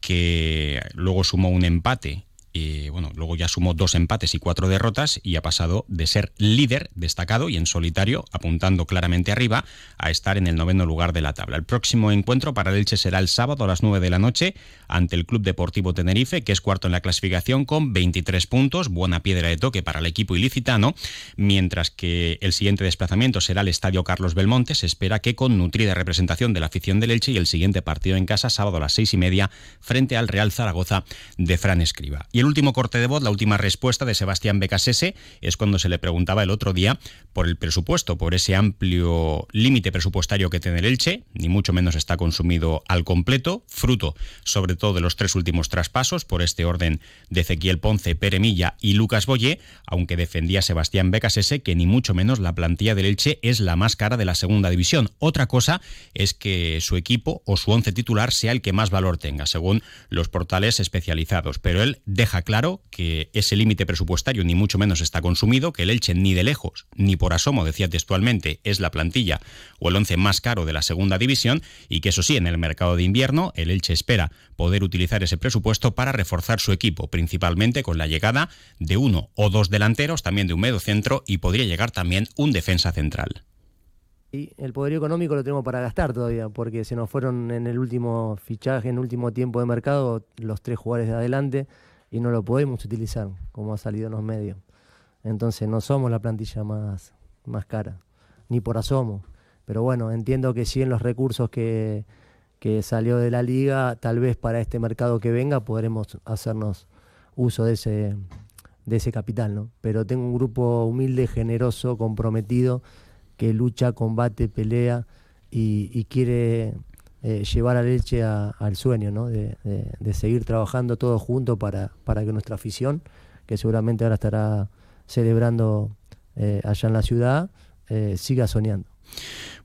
que 0.00 0.80
luego 0.94 1.24
sumó 1.24 1.50
un 1.50 1.64
empate 1.64 2.24
y 2.52 2.88
bueno, 2.88 3.12
luego 3.14 3.36
ya 3.36 3.48
sumó 3.48 3.74
dos 3.74 3.94
empates 3.94 4.34
y 4.34 4.38
cuatro 4.38 4.68
derrotas 4.68 5.20
y 5.22 5.36
ha 5.36 5.42
pasado 5.42 5.84
de 5.88 6.06
ser 6.06 6.32
líder 6.36 6.90
destacado 6.94 7.48
y 7.48 7.56
en 7.56 7.66
solitario, 7.66 8.24
apuntando 8.32 8.86
claramente 8.86 9.30
arriba, 9.32 9.64
a 9.98 10.10
estar 10.10 10.36
en 10.36 10.46
el 10.46 10.56
noveno 10.56 10.86
lugar 10.86 11.12
de 11.12 11.20
la 11.20 11.32
tabla. 11.32 11.56
El 11.56 11.64
próximo 11.64 12.10
encuentro 12.10 12.52
para 12.52 12.70
el 12.70 12.78
Elche 12.78 12.96
será 12.96 13.18
el 13.18 13.28
sábado 13.28 13.64
a 13.64 13.66
las 13.66 13.82
nueve 13.82 14.00
de 14.00 14.10
la 14.10 14.18
noche 14.18 14.54
ante 14.88 15.14
el 15.14 15.26
Club 15.26 15.42
Deportivo 15.42 15.94
Tenerife, 15.94 16.42
que 16.42 16.52
es 16.52 16.60
cuarto 16.60 16.88
en 16.88 16.92
la 16.92 17.00
clasificación 17.00 17.64
con 17.64 17.92
23 17.92 18.46
puntos, 18.46 18.88
buena 18.88 19.22
piedra 19.22 19.48
de 19.48 19.56
toque 19.56 19.82
para 19.82 20.00
el 20.00 20.06
equipo 20.06 20.34
ilicitano, 20.34 20.94
mientras 21.36 21.90
que 21.90 22.38
el 22.40 22.52
siguiente 22.52 22.84
desplazamiento 22.84 23.40
será 23.40 23.60
el 23.60 23.68
Estadio 23.68 24.02
Carlos 24.02 24.34
Belmonte. 24.34 24.74
Se 24.74 24.86
espera 24.86 25.20
que 25.20 25.36
con 25.36 25.56
nutrida 25.58 25.94
representación 25.94 26.52
de 26.52 26.60
la 26.60 26.66
afición 26.66 26.98
del 26.98 27.12
Elche 27.12 27.32
y 27.32 27.36
el 27.36 27.46
siguiente 27.46 27.82
partido 27.82 28.16
en 28.16 28.26
casa, 28.26 28.50
sábado 28.50 28.78
a 28.78 28.80
las 28.80 28.94
seis 28.94 29.14
y 29.14 29.16
media, 29.16 29.50
frente 29.80 30.16
al 30.16 30.28
Real 30.28 30.50
Zaragoza 30.50 31.04
de 31.38 31.58
Fran 31.58 31.80
Escriba. 31.80 32.26
El 32.40 32.46
último 32.46 32.72
corte 32.72 32.98
de 32.98 33.06
voz, 33.06 33.22
la 33.22 33.30
última 33.30 33.56
respuesta 33.56 34.04
de 34.04 34.14
Sebastián 34.14 34.60
Becasese, 34.60 35.14
es 35.40 35.56
cuando 35.56 35.78
se 35.78 35.88
le 35.88 35.98
preguntaba 35.98 36.42
el 36.42 36.50
otro 36.50 36.72
día 36.72 36.98
por 37.32 37.46
el 37.46 37.56
presupuesto, 37.56 38.18
por 38.18 38.34
ese 38.34 38.56
amplio 38.56 39.46
límite 39.52 39.92
presupuestario 39.92 40.50
que 40.50 40.60
tiene 40.60 40.78
el 40.78 40.86
Elche, 40.86 41.24
ni 41.34 41.48
mucho 41.48 41.72
menos 41.72 41.94
está 41.94 42.16
consumido 42.16 42.82
al 42.88 43.04
completo, 43.04 43.64
fruto 43.68 44.14
sobre 44.44 44.74
todo 44.74 44.94
de 44.94 45.00
los 45.00 45.16
tres 45.16 45.34
últimos 45.34 45.68
traspasos, 45.68 46.24
por 46.24 46.42
este 46.42 46.64
orden 46.64 47.00
de 47.28 47.42
Ezequiel 47.42 47.78
Ponce, 47.78 48.14
Pere 48.14 48.40
Milla 48.40 48.76
y 48.80 48.94
Lucas 48.94 49.26
Boye, 49.26 49.60
aunque 49.86 50.16
defendía 50.16 50.62
Sebastián 50.62 51.10
Becasese 51.10 51.60
que 51.62 51.76
ni 51.76 51.86
mucho 51.86 52.14
menos 52.14 52.38
la 52.38 52.54
plantilla 52.54 52.94
del 52.94 53.06
Elche 53.06 53.38
es 53.42 53.60
la 53.60 53.76
más 53.76 53.96
cara 53.96 54.16
de 54.16 54.24
la 54.24 54.34
segunda 54.34 54.70
división. 54.70 55.10
Otra 55.18 55.46
cosa 55.46 55.80
es 56.14 56.34
que 56.34 56.78
su 56.80 56.96
equipo 56.96 57.42
o 57.44 57.56
su 57.56 57.70
once 57.70 57.92
titular 57.92 58.32
sea 58.32 58.52
el 58.52 58.62
que 58.62 58.72
más 58.72 58.90
valor 58.90 59.18
tenga, 59.18 59.46
según 59.46 59.82
los 60.08 60.28
portales 60.28 60.80
especializados, 60.80 61.58
pero 61.58 61.82
él 61.82 62.00
deja 62.06 62.29
deja 62.30 62.42
claro 62.42 62.80
que 62.90 63.28
ese 63.32 63.56
límite 63.56 63.86
presupuestario 63.86 64.44
ni 64.44 64.54
mucho 64.54 64.78
menos 64.78 65.00
está 65.00 65.20
consumido, 65.20 65.72
que 65.72 65.82
el 65.82 65.90
Elche 65.90 66.14
ni 66.14 66.32
de 66.32 66.44
lejos, 66.44 66.86
ni 66.94 67.16
por 67.16 67.32
asomo, 67.32 67.64
decía 67.64 67.88
textualmente, 67.88 68.60
es 68.62 68.78
la 68.78 68.92
plantilla 68.92 69.40
o 69.80 69.88
el 69.88 69.96
once 69.96 70.16
más 70.16 70.40
caro 70.40 70.64
de 70.64 70.72
la 70.72 70.82
segunda 70.82 71.18
división 71.18 71.60
y 71.88 72.00
que 72.00 72.10
eso 72.10 72.22
sí, 72.22 72.36
en 72.36 72.46
el 72.46 72.56
mercado 72.56 72.94
de 72.94 73.02
invierno 73.02 73.52
el 73.56 73.72
Elche 73.72 73.92
espera 73.92 74.30
poder 74.54 74.84
utilizar 74.84 75.24
ese 75.24 75.38
presupuesto 75.38 75.96
para 75.96 76.12
reforzar 76.12 76.60
su 76.60 76.70
equipo, 76.70 77.08
principalmente 77.08 77.82
con 77.82 77.98
la 77.98 78.06
llegada 78.06 78.48
de 78.78 78.96
uno 78.96 79.30
o 79.34 79.50
dos 79.50 79.68
delanteros, 79.68 80.22
también 80.22 80.46
de 80.46 80.54
un 80.54 80.60
medio 80.60 80.78
centro 80.78 81.24
y 81.26 81.38
podría 81.38 81.64
llegar 81.64 81.90
también 81.90 82.28
un 82.36 82.52
defensa 82.52 82.92
central. 82.92 83.42
Y 84.30 84.52
el 84.56 84.72
poder 84.72 84.92
económico 84.92 85.34
lo 85.34 85.42
tenemos 85.42 85.64
para 85.64 85.80
gastar 85.80 86.12
todavía, 86.12 86.48
porque 86.48 86.84
se 86.84 86.94
nos 86.94 87.10
fueron 87.10 87.50
en 87.50 87.66
el 87.66 87.76
último 87.76 88.36
fichaje, 88.36 88.88
en 88.88 88.94
el 88.94 89.00
último 89.00 89.32
tiempo 89.32 89.58
de 89.58 89.66
mercado, 89.66 90.24
los 90.36 90.62
tres 90.62 90.78
jugadores 90.78 91.08
de 91.08 91.16
adelante 91.16 91.66
y 92.10 92.20
no 92.20 92.30
lo 92.30 92.44
podemos 92.44 92.84
utilizar 92.84 93.28
como 93.52 93.72
ha 93.72 93.78
salido 93.78 94.06
en 94.06 94.12
los 94.12 94.22
medios. 94.22 94.58
Entonces 95.22 95.68
no 95.68 95.80
somos 95.80 96.10
la 96.10 96.18
plantilla 96.18 96.64
más, 96.64 97.14
más 97.44 97.66
cara, 97.66 98.00
ni 98.48 98.60
por 98.60 98.78
asomo. 98.78 99.22
Pero 99.64 99.82
bueno, 99.82 100.10
entiendo 100.10 100.52
que 100.54 100.64
sí 100.64 100.82
en 100.82 100.88
los 100.88 101.02
recursos 101.02 101.50
que, 101.50 102.04
que 102.58 102.82
salió 102.82 103.18
de 103.18 103.30
la 103.30 103.42
liga, 103.42 103.96
tal 103.96 104.18
vez 104.18 104.36
para 104.36 104.60
este 104.60 104.78
mercado 104.78 105.20
que 105.20 105.30
venga 105.30 105.60
podremos 105.60 106.18
hacernos 106.24 106.88
uso 107.36 107.64
de 107.64 107.74
ese, 107.74 108.16
de 108.86 108.96
ese 108.96 109.12
capital, 109.12 109.54
¿no? 109.54 109.70
Pero 109.80 110.04
tengo 110.04 110.24
un 110.24 110.34
grupo 110.34 110.84
humilde, 110.84 111.26
generoso, 111.26 111.96
comprometido, 111.96 112.82
que 113.36 113.52
lucha, 113.52 113.92
combate, 113.92 114.48
pelea 114.48 115.06
y, 115.50 115.90
y 115.92 116.04
quiere 116.04 116.74
eh, 117.22 117.44
llevar 117.44 117.76
a 117.76 117.82
Leche 117.82 118.22
al 118.22 118.76
sueño, 118.76 119.10
¿no? 119.10 119.28
De, 119.28 119.56
seguir 120.12 120.44
trabajando 120.44 120.96
todos 120.96 121.20
juntos 121.20 121.58
para, 121.58 121.92
para 122.04 122.24
que 122.24 122.32
nuestra 122.32 122.54
afición, 122.54 123.02
que 123.46 123.56
seguramente 123.56 124.04
ahora 124.04 124.14
estará 124.14 124.68
celebrando 125.06 125.90
eh, 126.36 126.60
allá 126.64 126.86
en 126.86 126.92
la 126.92 127.02
ciudad, 127.02 127.50
eh, 127.88 128.16
siga 128.16 128.46
soñando. 128.46 128.88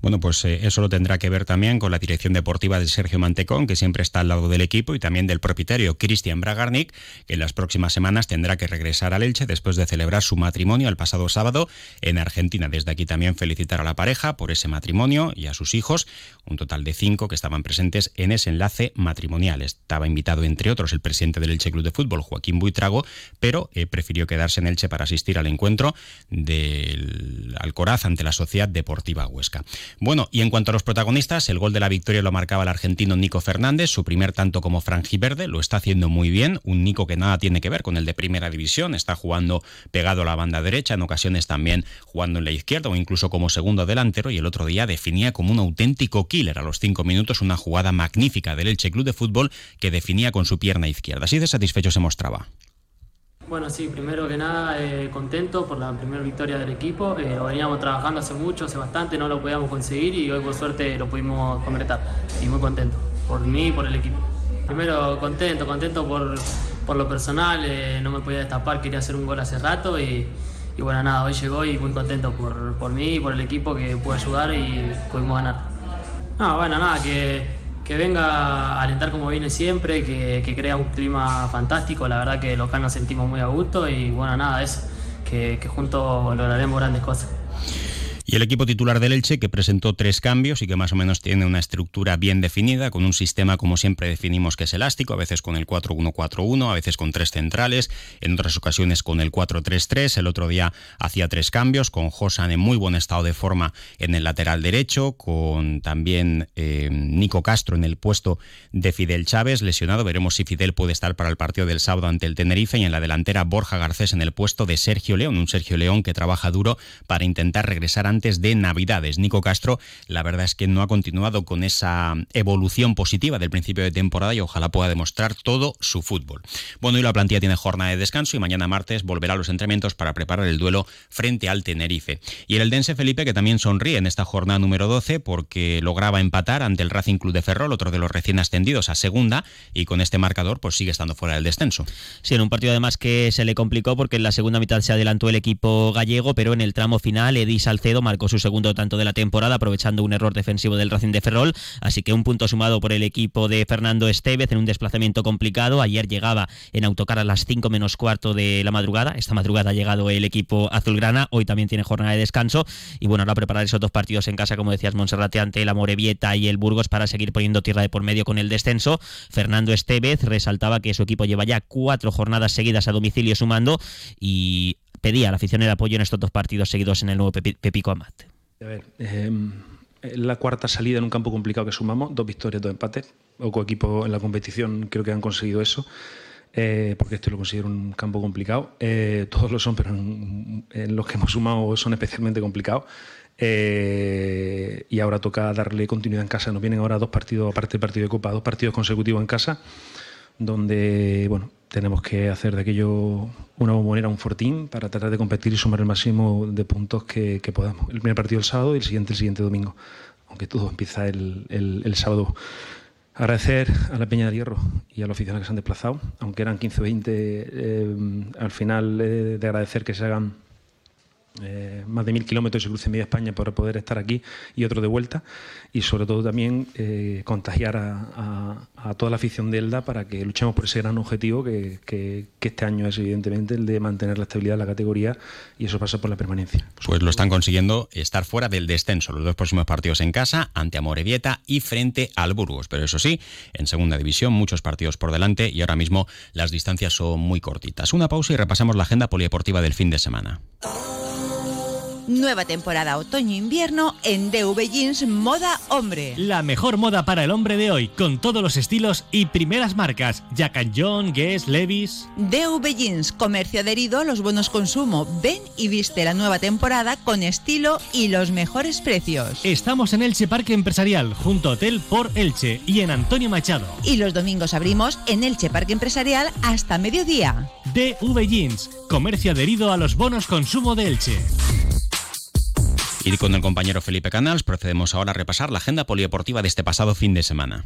Bueno, 0.06 0.20
pues 0.20 0.46
eh, 0.46 0.60
eso 0.62 0.82
lo 0.82 0.90
tendrá 0.90 1.18
que 1.18 1.32
ver 1.32 1.46
también 1.46 1.80
con 1.80 1.90
la 1.90 1.98
dirección 1.98 2.32
deportiva 2.32 2.80
de 2.80 2.86
Sergio 2.86 3.18
Mantecón, 3.18 3.66
que 3.66 3.76
siempre 3.76 4.04
está 4.04 4.20
al 4.20 4.28
lado 4.28 4.50
del 4.50 4.62
equipo, 4.62 4.94
y 4.94 5.00
también 5.00 5.26
del 5.26 5.40
propietario 5.40 5.98
Cristian 5.98 6.42
Bragarnik, 6.42 6.94
que 7.26 7.34
en 7.34 7.40
las 7.40 7.54
próximas 7.54 7.92
semanas 7.92 8.28
tendrá 8.28 8.56
que 8.56 8.68
regresar 8.68 9.16
al 9.16 9.24
Elche 9.24 9.48
después 9.48 9.78
de 9.78 9.88
celebrar 9.88 10.22
su 10.22 10.36
matrimonio 10.36 10.90
el 10.90 10.96
pasado 10.96 11.28
sábado 11.28 11.68
en 12.02 12.20
Argentina. 12.20 12.70
Desde 12.70 12.92
aquí 12.92 13.08
también 13.08 13.36
felicitar 13.36 13.82
a 13.82 13.84
la 13.84 13.96
pareja 13.96 14.38
por 14.38 14.52
ese 14.52 14.68
matrimonio 14.68 15.34
y 15.36 15.48
a 15.48 15.56
sus 15.56 15.74
hijos, 15.74 16.06
un 16.46 16.58
total 16.58 16.84
de 16.84 16.94
cinco 16.94 17.28
que 17.28 17.34
estaban 17.34 17.64
presentes 17.64 18.12
en 18.14 18.32
ese 18.32 18.52
enlace 18.52 18.92
matrimonial. 18.94 19.64
Estaba 19.64 20.06
invitado, 20.06 20.44
entre 20.44 20.70
otros, 20.70 20.94
el 20.94 21.00
presidente 21.00 21.40
del 21.40 21.50
Elche 21.50 21.72
Club 21.72 21.84
de 21.84 21.90
Fútbol, 21.90 22.22
Joaquín 22.22 22.60
Buitrago, 22.60 23.08
pero 23.40 23.72
eh, 23.74 23.88
prefirió 23.88 24.28
quedarse 24.28 24.62
en 24.62 24.68
Elche 24.68 24.88
para 24.88 25.06
asistir 25.06 25.40
al 25.40 25.48
encuentro 25.48 25.96
del 26.30 27.56
Alcoraz 27.60 28.06
ante 28.06 28.24
la 28.24 28.34
Sociedad 28.34 28.70
Deportiva 28.70 29.26
Huesca. 29.26 29.64
Bueno, 30.00 30.28
y 30.32 30.42
en 30.42 30.50
cuanto 30.50 30.72
a 30.72 30.74
los 30.74 30.84
protagonistas, 30.84 31.48
el 31.50 31.60
gol 31.60 31.72
de 31.72 31.80
la 31.80 31.90
victoria 31.90 32.22
lo 32.22 32.32
marcaba 32.32 32.64
el 32.64 32.70
argentino 32.70 33.16
Nico 33.16 33.40
Fernández, 33.40 33.90
su 33.90 34.04
primer 34.04 34.34
tanto 34.34 34.62
como 34.62 34.82
franjiverde, 34.82 35.48
lo 35.48 35.60
está 35.60 35.78
haciendo 35.78 36.10
muy 36.10 36.30
bien, 36.30 36.60
un 36.64 36.84
Nico 36.84 37.08
que 37.08 37.18
nada 37.18 37.38
tiene 37.38 37.62
que 37.62 37.70
ver 37.70 37.82
con 37.82 37.98
el 37.98 38.06
de 38.06 38.14
primera 38.14 38.50
división, 38.50 38.94
está 38.94 39.16
jugando 39.16 39.64
pegado 39.92 40.24
a 40.24 40.26
la 40.26 40.36
banda 40.36 40.62
derecha, 40.62 40.96
en 40.96 41.02
ocasiones 41.02 41.48
también 41.48 41.86
jugando 42.02 42.40
en 42.40 42.46
la 42.46 42.52
izquierda 42.52 42.90
o 42.90 42.96
incluso 42.96 43.30
como 43.30 43.50
segundo 43.50 43.86
delantero, 43.86 44.30
y 44.32 44.38
el 44.38 44.46
otro 44.46 44.66
día 44.66 44.86
definía 44.86 45.32
como 45.32 45.52
un 45.52 45.60
auténtico 45.60 46.28
killer 46.28 46.60
a 46.60 46.64
los 46.64 46.80
cinco 46.80 47.04
minutos 47.04 47.42
una 47.42 47.58
jugada 47.58 47.92
magnífica 47.92 48.56
del 48.56 48.68
Elche 48.68 48.92
Club 48.92 49.06
de 49.06 49.14
Fútbol 49.14 49.52
que 49.80 49.92
definía 49.92 50.32
con 50.32 50.46
su 50.46 50.60
pierna 50.60 50.88
izquierda. 50.88 51.26
Así 51.26 51.40
de 51.40 51.48
satisfecho 51.48 51.92
se 51.92 52.00
mostraba. 52.00 52.48
Bueno, 53.48 53.70
sí, 53.70 53.90
primero 53.90 54.28
que 54.28 54.38
nada 54.38 54.82
eh, 54.82 55.12
contento 55.14 55.68
por 55.68 55.78
la 55.78 55.92
primera 55.92 56.24
victoria 56.24 56.58
del 56.58 56.72
equipo. 56.72 57.16
Eh, 57.20 57.36
lo 57.36 57.46
veníamos 57.46 57.80
trabajando 57.80 58.20
hace 58.20 58.34
mucho, 58.34 58.66
hace 58.66 58.76
bastante, 58.76 59.20
no 59.20 59.28
lo 59.28 59.40
podíamos 59.40 59.70
conseguir 59.70 60.16
y 60.16 60.32
hoy 60.32 60.42
por 60.42 60.56
suerte 60.56 60.98
lo 60.98 61.06
pudimos 61.06 61.64
concretar. 61.64 62.02
Y 62.42 62.48
muy 62.48 62.60
contento, 62.60 62.98
por 63.28 63.42
mí 63.42 63.68
y 63.68 63.72
por 63.72 63.86
el 63.86 63.94
equipo. 63.94 64.18
Primero 64.66 65.20
contento, 65.20 65.68
contento 65.68 66.08
por, 66.08 66.34
por 66.88 66.96
lo 66.96 67.08
personal, 67.08 67.62
eh, 67.66 68.00
no 68.02 68.10
me 68.10 68.20
podía 68.22 68.40
destapar, 68.40 68.82
quería 68.82 68.98
hacer 68.98 69.16
un 69.16 69.28
gol 69.28 69.40
hace 69.40 69.60
rato 69.60 70.00
y, 70.00 70.28
bueno, 70.80 71.04
nada, 71.04 71.24
hoy 71.24 71.34
llegó 71.34 71.64
y 71.64 71.78
muy 71.78 71.92
contento 71.92 72.32
por, 72.32 72.74
por 72.80 72.92
mí 72.94 73.14
y 73.16 73.20
por 73.20 73.34
el 73.34 73.42
equipo 73.42 73.76
que 73.76 73.96
pude 73.96 74.16
ayudar 74.16 74.56
y 74.56 74.92
pudimos 75.12 75.38
ganar. 75.38 75.66
No, 76.40 76.58
bueno, 76.58 76.80
nada, 76.80 77.00
que 77.00 77.46
que 77.86 77.96
venga 77.96 78.26
a 78.26 78.82
alentar 78.82 79.12
como 79.12 79.28
viene 79.28 79.50
siempre, 79.50 80.04
que, 80.04 80.54
crea 80.56 80.76
un 80.76 80.86
clima 80.86 81.48
fantástico. 81.50 82.08
La 82.08 82.18
verdad 82.18 82.40
que 82.40 82.58
local 82.58 82.82
nos 82.82 82.92
sentimos 82.92 83.30
muy 83.30 83.40
a 83.40 83.46
gusto 83.46 83.88
y 83.88 84.10
bueno, 84.12 84.36
nada, 84.36 84.64
es 84.64 84.90
que, 85.30 85.60
que 85.62 85.68
juntos 85.68 86.36
lograremos 86.36 86.78
grandes 86.80 87.04
cosas. 87.04 87.30
El 88.36 88.42
equipo 88.42 88.66
titular 88.66 89.00
del 89.00 89.14
Elche, 89.14 89.40
que 89.40 89.48
presentó 89.48 89.94
tres 89.94 90.20
cambios 90.20 90.62
y 90.62 90.68
que 90.68 90.76
más 90.76 90.92
o 90.92 90.98
menos 90.98 91.22
tiene 91.22 91.46
una 91.46 91.58
estructura 91.58 92.18
bien 92.18 92.42
definida, 92.42 92.92
con 92.92 93.06
un 93.06 93.14
sistema 93.14 93.56
como 93.56 93.78
siempre 93.78 94.10
definimos 94.10 94.58
que 94.58 94.66
es 94.66 94.74
elástico, 94.74 95.14
a 95.14 95.16
veces 95.16 95.42
con 95.42 95.56
el 95.56 95.66
4-1-4-1, 95.66 96.70
a 96.70 96.74
veces 96.74 96.98
con 96.98 97.14
tres 97.14 97.32
centrales, 97.32 97.90
en 98.20 98.34
otras 98.34 98.58
ocasiones 98.58 99.04
con 99.04 99.22
el 99.22 99.32
4-3-3. 99.32 100.18
El 100.18 100.28
otro 100.28 100.50
día 100.50 100.74
hacía 101.00 101.30
tres 101.30 101.50
cambios, 101.50 101.92
con 101.92 102.10
Josan 102.10 102.52
en 102.52 102.60
muy 102.60 102.76
buen 102.76 102.96
estado 102.96 103.24
de 103.24 103.34
forma 103.34 103.74
en 104.00 104.16
el 104.16 104.26
lateral 104.26 104.62
derecho, 104.62 105.14
con 105.14 105.80
también 105.80 106.50
eh, 106.58 106.90
Nico 106.92 107.42
Castro 107.42 107.78
en 107.78 107.86
el 107.86 107.96
puesto 107.96 108.38
de 108.74 108.92
Fidel 108.92 109.26
Chávez, 109.26 109.62
lesionado. 109.62 110.04
Veremos 110.04 110.36
si 110.36 110.44
Fidel 110.44 110.74
puede 110.74 110.92
estar 110.92 111.16
para 111.16 111.30
el 111.30 111.38
partido 111.38 111.68
del 111.68 111.80
sábado 111.80 112.08
ante 112.08 112.26
el 112.26 112.36
Tenerife 112.36 112.78
y 112.78 112.84
en 112.84 112.92
la 112.92 113.00
delantera 113.00 113.46
Borja 113.46 113.78
Garcés 113.78 114.12
en 114.12 114.22
el 114.22 114.34
puesto 114.34 114.66
de 114.66 114.76
Sergio 114.76 115.16
León, 115.16 115.38
un 115.38 115.48
Sergio 115.48 115.78
León 115.78 116.04
que 116.04 116.14
trabaja 116.14 116.52
duro 116.52 116.78
para 117.08 117.24
intentar 117.24 117.66
regresar 117.66 118.08
a 118.08 118.10
de 118.26 118.56
Navidades. 118.56 119.20
Nico 119.20 119.42
Castro, 119.42 119.80
la 120.08 120.24
verdad 120.24 120.46
es 120.46 120.56
que 120.56 120.68
no 120.68 120.82
ha 120.82 120.88
continuado 120.88 121.46
con 121.46 121.64
esa 121.64 122.16
evolución 122.34 122.96
positiva 122.96 123.38
del 123.38 123.52
principio 123.52 123.84
de 123.84 123.92
temporada 123.92 124.34
y 124.34 124.40
ojalá 124.40 124.70
pueda 124.70 124.90
demostrar 124.90 125.36
todo 125.36 125.76
su 125.80 126.02
fútbol. 126.02 126.42
Bueno, 126.82 126.98
y 126.98 127.04
la 127.04 127.14
plantilla 127.14 127.40
tiene 127.40 127.56
jornada 127.56 127.92
de 127.92 127.98
descanso 127.98 128.36
y 128.36 128.40
mañana 128.40 128.68
martes 128.68 129.04
volverá 129.04 129.36
a 129.36 129.38
los 129.38 129.50
entrenamientos 129.50 129.94
para 129.94 130.14
preparar 130.14 130.48
el 130.48 130.58
duelo 130.58 130.88
frente 131.10 131.50
al 131.50 131.64
Tenerife. 131.64 132.20
Y 132.48 132.56
el 132.56 132.64
Eldense 132.64 132.96
Felipe, 132.96 133.26
que 133.26 133.34
también 133.34 133.60
sonríe 133.60 133.98
en 133.98 134.08
esta 134.08 134.26
jornada 134.26 134.58
número 134.58 134.88
12 134.88 135.20
porque 135.20 135.80
lograba 135.84 136.20
empatar 136.20 136.64
ante 136.64 136.82
el 136.82 136.90
Racing 136.90 137.20
Club 137.20 137.34
de 137.34 137.44
Ferrol, 137.44 137.72
otro 137.72 137.92
de 137.92 138.00
los 138.00 138.10
recién 138.10 138.40
ascendidos 138.40 138.90
a 138.90 138.96
segunda, 138.96 139.46
y 139.74 139.86
con 139.86 140.02
este 140.02 140.18
marcador 140.18 140.60
pues 140.60 140.76
sigue 140.76 140.92
estando 140.92 141.14
fuera 141.14 141.36
del 141.36 141.44
descenso. 141.44 141.86
Sí, 142.24 142.34
en 142.34 142.42
un 142.42 142.50
partido 142.50 142.72
además 142.72 142.98
que 142.98 143.32
se 143.32 143.46
le 143.46 143.54
complicó 143.54 143.96
porque 143.96 144.16
en 144.16 144.24
la 144.24 144.32
segunda 144.32 144.60
mitad 144.60 144.82
se 144.82 144.94
adelantó 144.94 145.30
el 145.30 145.36
equipo 145.36 145.94
gallego, 145.94 146.34
pero 146.34 146.54
en 146.54 146.62
el 146.62 146.74
tramo 146.74 147.00
final 147.00 147.38
Edi 147.38 147.60
Salcedo 147.60 148.02
marcó 148.06 148.30
su 148.30 148.40
segundo 148.40 148.74
tanto 148.74 148.96
de 148.98 149.04
la 149.04 149.12
temporada, 149.12 149.56
aprovechando 149.56 150.04
un 150.04 150.14
error 150.14 150.34
defensivo 150.34 150.78
del 150.78 150.90
Racing 150.90 151.12
de 151.12 151.20
Ferrol. 151.20 151.54
Así 151.82 152.04
que 152.04 152.14
un 152.14 152.24
punto 152.24 152.48
sumado 152.48 152.80
por 152.80 152.94
el 152.94 153.04
equipo 153.04 153.50
de 153.50 153.66
Fernando 153.68 154.08
Estevez 154.08 154.52
en 154.52 154.60
un 154.60 154.66
desplazamiento 154.66 155.24
complicado. 155.24 155.82
Ayer 155.82 156.08
llegaba 156.08 156.48
en 156.72 156.86
autocar 156.86 157.20
a 157.20 157.24
las 157.24 157.46
5 157.46 157.70
menos 157.70 157.98
cuarto 157.98 158.34
de 158.34 158.64
la 158.64 158.72
madrugada. 158.72 159.12
Esta 159.18 159.34
madrugada 159.34 159.72
ha 159.72 159.74
llegado 159.74 160.10
el 160.10 160.24
equipo 160.24 160.70
azulgrana. 160.72 161.28
Hoy 161.32 161.46
también 161.46 161.68
tiene 161.68 161.84
jornada 161.84 162.14
de 162.14 162.20
descanso. 162.20 162.66
Y 163.00 163.08
bueno, 163.08 163.24
ahora 163.24 163.36
preparar 163.36 163.66
esos 163.66 163.80
dos 163.80 163.92
partidos 163.92 164.28
en 164.28 164.36
casa, 164.36 164.56
como 164.56 164.72
decías, 164.72 164.96
Monserrate 164.96 165.40
ante 165.40 165.62
el 165.62 165.70
Amorebieta 165.70 166.36
y 166.36 166.48
el 166.48 166.58
Burgos 166.58 166.88
para 166.88 167.08
seguir 167.08 167.34
poniendo 167.34 167.62
tierra 167.62 167.82
de 167.82 167.90
por 167.90 168.04
medio 168.04 168.24
con 168.24 168.38
el 168.38 168.50
descenso. 168.50 169.00
Fernando 169.30 169.74
Estevez 169.74 170.24
resaltaba 170.24 170.80
que 170.80 170.94
su 170.94 171.04
equipo 171.04 171.26
lleva 171.26 171.44
ya 171.44 171.62
cuatro 171.62 172.12
jornadas 172.12 172.52
seguidas 172.52 172.88
a 172.88 172.92
domicilio 172.92 173.36
sumando 173.36 173.80
y 174.20 174.78
pedía 175.06 175.28
a 175.28 175.32
la 175.32 175.36
afición 175.36 175.62
el 175.62 175.70
apoyo 175.70 175.98
en 175.98 176.02
estos 176.02 176.20
dos 176.20 176.32
partidos 176.32 176.68
seguidos 176.68 177.04
en 177.04 177.10
el 177.10 177.18
nuevo 177.20 177.32
Pepico 177.32 177.92
Amat. 177.92 178.24
A 178.60 178.66
ver, 178.66 178.84
em, 178.98 179.52
la 180.02 180.38
cuarta 180.38 180.68
salida 180.68 180.98
en 180.98 181.04
un 181.04 181.12
campo 181.12 181.30
complicado 181.30 181.64
que 181.64 181.72
sumamos, 181.72 182.16
dos 182.16 182.26
victorias, 182.26 182.60
dos 182.60 182.72
empates. 182.72 183.14
Poco 183.38 183.62
equipo 183.62 184.08
en 184.08 184.12
la 184.12 184.20
competición 184.20 184.88
creo 184.90 185.04
que 185.04 185.12
han 185.12 185.22
conseguido 185.22 185.62
eso, 185.62 185.86
eh, 186.54 186.96
porque 186.98 187.16
este 187.16 187.30
lo 187.30 187.38
considero 187.38 187.68
un 187.68 187.92
campo 187.92 188.20
complicado. 188.20 188.78
Eh, 188.80 189.28
todos 189.30 189.52
lo 189.52 189.60
son, 189.60 189.76
pero 189.76 189.92
en, 189.92 190.96
los 190.96 191.06
que 191.06 191.18
hemos 191.18 191.32
sumado 191.32 191.78
son 191.78 191.94
especialmente 191.94 192.42
complicados. 192.42 192.86
Eh, 193.38 194.88
y 194.90 195.00
ahora 195.02 195.20
toca 195.20 195.54
darle 195.54 195.86
continuidad 195.86 196.24
en 196.24 196.30
casa. 196.30 196.52
Nos 196.52 196.64
vienen 196.64 196.80
ahora 196.80 196.98
dos 196.98 197.10
partidos, 197.10 197.52
aparte 197.52 197.74
del 197.74 197.82
partido 197.82 198.06
de 198.06 198.10
Copa, 198.10 198.32
dos 198.32 198.42
partidos 198.42 198.74
consecutivos 198.74 199.22
en 199.22 199.28
casa, 199.28 199.62
donde, 200.40 201.28
bueno, 201.30 201.52
tenemos 201.76 202.02
que 202.02 202.30
hacer 202.30 202.56
de 202.56 202.62
aquello 202.62 203.28
una 203.58 203.74
bombonera, 203.74 204.08
un 204.08 204.18
fortín, 204.18 204.70
para 204.70 204.88
tratar 204.88 205.10
de 205.10 205.18
competir 205.18 205.52
y 205.52 205.58
sumar 205.58 205.82
el 205.82 205.86
máximo 205.86 206.48
de 206.48 206.64
puntos 206.64 207.04
que, 207.04 207.42
podamos. 207.54 207.90
El 207.90 208.00
primer 208.00 208.16
partido 208.16 208.40
el 208.40 208.46
sábado 208.46 208.76
y 208.76 208.78
el 208.78 208.84
siguiente 208.84 209.12
el 209.12 209.18
siguiente 209.18 209.44
domingo, 209.44 209.76
aunque 210.30 210.48
todo 210.48 210.70
empieza 210.70 211.06
el, 211.06 211.94
sábado. 211.96 212.34
Agradecer 213.14 213.68
a 213.92 214.00
la 214.00 214.06
Peña 214.06 214.32
de 214.32 214.38
Hierro 214.38 214.58
y 214.90 215.02
a 215.02 215.08
los 215.08 215.18
oficiales 215.18 215.42
que 215.42 215.48
se 215.48 215.52
han 215.52 215.58
desplazado, 215.58 216.00
aunque 216.20 216.44
eran 216.44 216.60
15 216.60 216.80
o 216.80 216.84
20, 216.84 217.12
eh, 217.14 217.96
al 218.40 218.52
final 218.52 219.02
eh, 219.02 219.38
de 219.38 219.48
agradecer 219.48 219.84
que 219.84 219.94
se 219.94 220.06
hagan 220.06 220.32
eh, 221.42 221.84
más 221.88 222.06
de 222.06 222.14
mil 222.14 222.26
kilómetros 222.26 222.66
y 222.66 222.68
cruce 222.68 222.90
media 222.90 223.04
España 223.04 223.34
para 223.34 223.52
poder 223.54 223.78
estar 223.78 223.98
aquí 223.98 224.22
y 224.56 224.64
otro 224.64 224.82
de 224.82 224.88
vuelta 224.88 225.24
y 225.74 225.82
sobre 225.82 226.06
todo 226.06 226.24
también 226.24 226.68
eh, 226.76 227.22
contagiar 227.26 227.76
a, 227.78 228.68
toda 228.98 229.10
la 229.10 229.16
afición 229.16 229.50
de 229.50 229.58
Elda 229.58 229.84
para 229.84 230.08
que 230.08 230.24
luchemos 230.24 230.54
por 230.54 230.66
ese 230.66 230.80
gran 230.80 230.98
objetivo 230.98 231.44
que, 231.44 231.80
que, 231.86 232.28
este 232.46 232.64
año 232.64 232.88
es 232.88 233.00
evidentemente 233.00 233.56
el 233.56 233.66
de 233.66 233.80
mantener 233.80 234.20
la 234.20 234.24
estabilidad 234.24 234.54
de 234.54 234.60
la 234.60 234.66
categoría 234.68 235.18
y 235.58 235.66
eso 235.66 235.80
pasa 235.80 236.00
por 236.00 236.12
la 236.12 236.16
permanencia. 236.16 236.70
Pues 236.86 237.02
lo 237.02 237.10
están 237.10 237.28
consiguiendo 237.28 237.90
estar 237.92 238.24
fuera 238.24 238.50
del 238.50 238.68
descenso 238.68 239.12
los 239.12 239.24
dos 239.24 239.36
próximos 239.36 239.66
partidos 239.66 240.00
en 240.02 240.12
casa 240.12 240.52
ante 240.54 240.78
Amorebieta 240.78 241.42
y 241.48 241.60
frente 241.62 242.12
al 242.16 242.36
Burgos, 242.36 242.68
pero 242.68 242.84
eso 242.84 243.00
sí, 243.00 243.20
en 243.54 243.66
segunda 243.66 243.98
división 243.98 244.32
muchos 244.32 244.62
partidos 244.62 244.98
por 244.98 245.12
delante 245.12 245.50
y 245.50 245.62
ahora 245.62 245.76
mismo 245.76 246.08
las 246.34 246.52
distancias 246.52 246.94
son 246.94 247.20
muy 247.20 247.42
cortitas. 247.42 247.94
Una 247.94 248.08
pausa 248.08 248.34
y 248.34 248.38
repasamos 248.38 248.76
la 248.76 248.84
agenda 248.84 249.10
polideportiva 249.10 249.62
del 249.62 249.74
fin 249.74 249.90
de 249.90 250.00
semana. 250.00 250.42
Nueva 252.08 252.46
temporada 252.46 252.98
otoño-invierno 252.98 253.96
en 254.04 254.30
DV 254.30 254.70
Jeans 254.70 255.08
Moda 255.08 255.60
Hombre. 255.70 256.14
La 256.18 256.44
mejor 256.44 256.78
moda 256.78 257.04
para 257.04 257.24
el 257.24 257.32
hombre 257.32 257.58
de 257.58 257.72
hoy, 257.72 257.88
con 257.88 258.20
todos 258.20 258.44
los 258.44 258.58
estilos 258.58 259.06
y 259.12 259.26
primeras 259.28 259.76
marcas. 259.76 260.24
Jack 260.34 260.72
John, 260.76 261.14
Guess, 261.14 261.48
Levis. 261.48 262.08
DV 262.18 262.76
Jeans, 262.76 263.12
comercio 263.12 263.62
adherido 263.62 264.00
a 264.00 264.04
los 264.04 264.22
buenos 264.22 264.50
consumo. 264.50 265.08
Ven 265.24 265.42
y 265.58 265.68
viste 265.68 266.06
la 266.06 266.14
nueva 266.14 266.38
temporada 266.38 266.96
con 266.98 267.24
estilo 267.24 267.80
y 267.92 268.10
los 268.10 268.30
mejores 268.32 268.82
precios. 268.82 269.40
Estamos 269.44 269.94
en 269.94 270.04
Elche 270.04 270.28
Parque 270.28 270.54
Empresarial, 270.54 271.14
junto 271.14 271.50
a 271.50 271.54
Hotel 271.54 271.82
por 271.90 272.12
Elche 272.14 272.62
y 272.68 272.82
en 272.82 272.92
Antonio 272.92 273.30
Machado. 273.30 273.66
Y 273.84 273.98
los 273.98 274.14
domingos 274.14 274.54
abrimos 274.54 275.00
en 275.08 275.24
Elche 275.24 275.50
Parque 275.50 275.74
Empresarial 275.74 276.30
hasta 276.44 276.78
mediodía. 276.78 277.50
DV 277.74 278.28
Jeans, 278.28 278.70
comercio 278.90 279.32
adherido 279.32 279.72
a 279.72 279.78
los 279.78 279.96
bonos 279.96 280.28
consumo 280.28 280.76
de 280.76 280.88
Elche. 280.88 281.18
Y 283.06 283.18
con 283.18 283.36
el 283.36 283.42
compañero 283.42 283.82
Felipe 283.82 284.10
Canals 284.10 284.42
procedemos 284.42 284.96
ahora 284.96 285.12
a 285.12 285.14
repasar 285.14 285.52
la 285.52 285.60
agenda 285.60 285.86
polideportiva 285.86 286.42
de 286.42 286.48
este 286.48 286.64
pasado 286.64 286.96
fin 286.96 287.14
de 287.14 287.22
semana. 287.22 287.66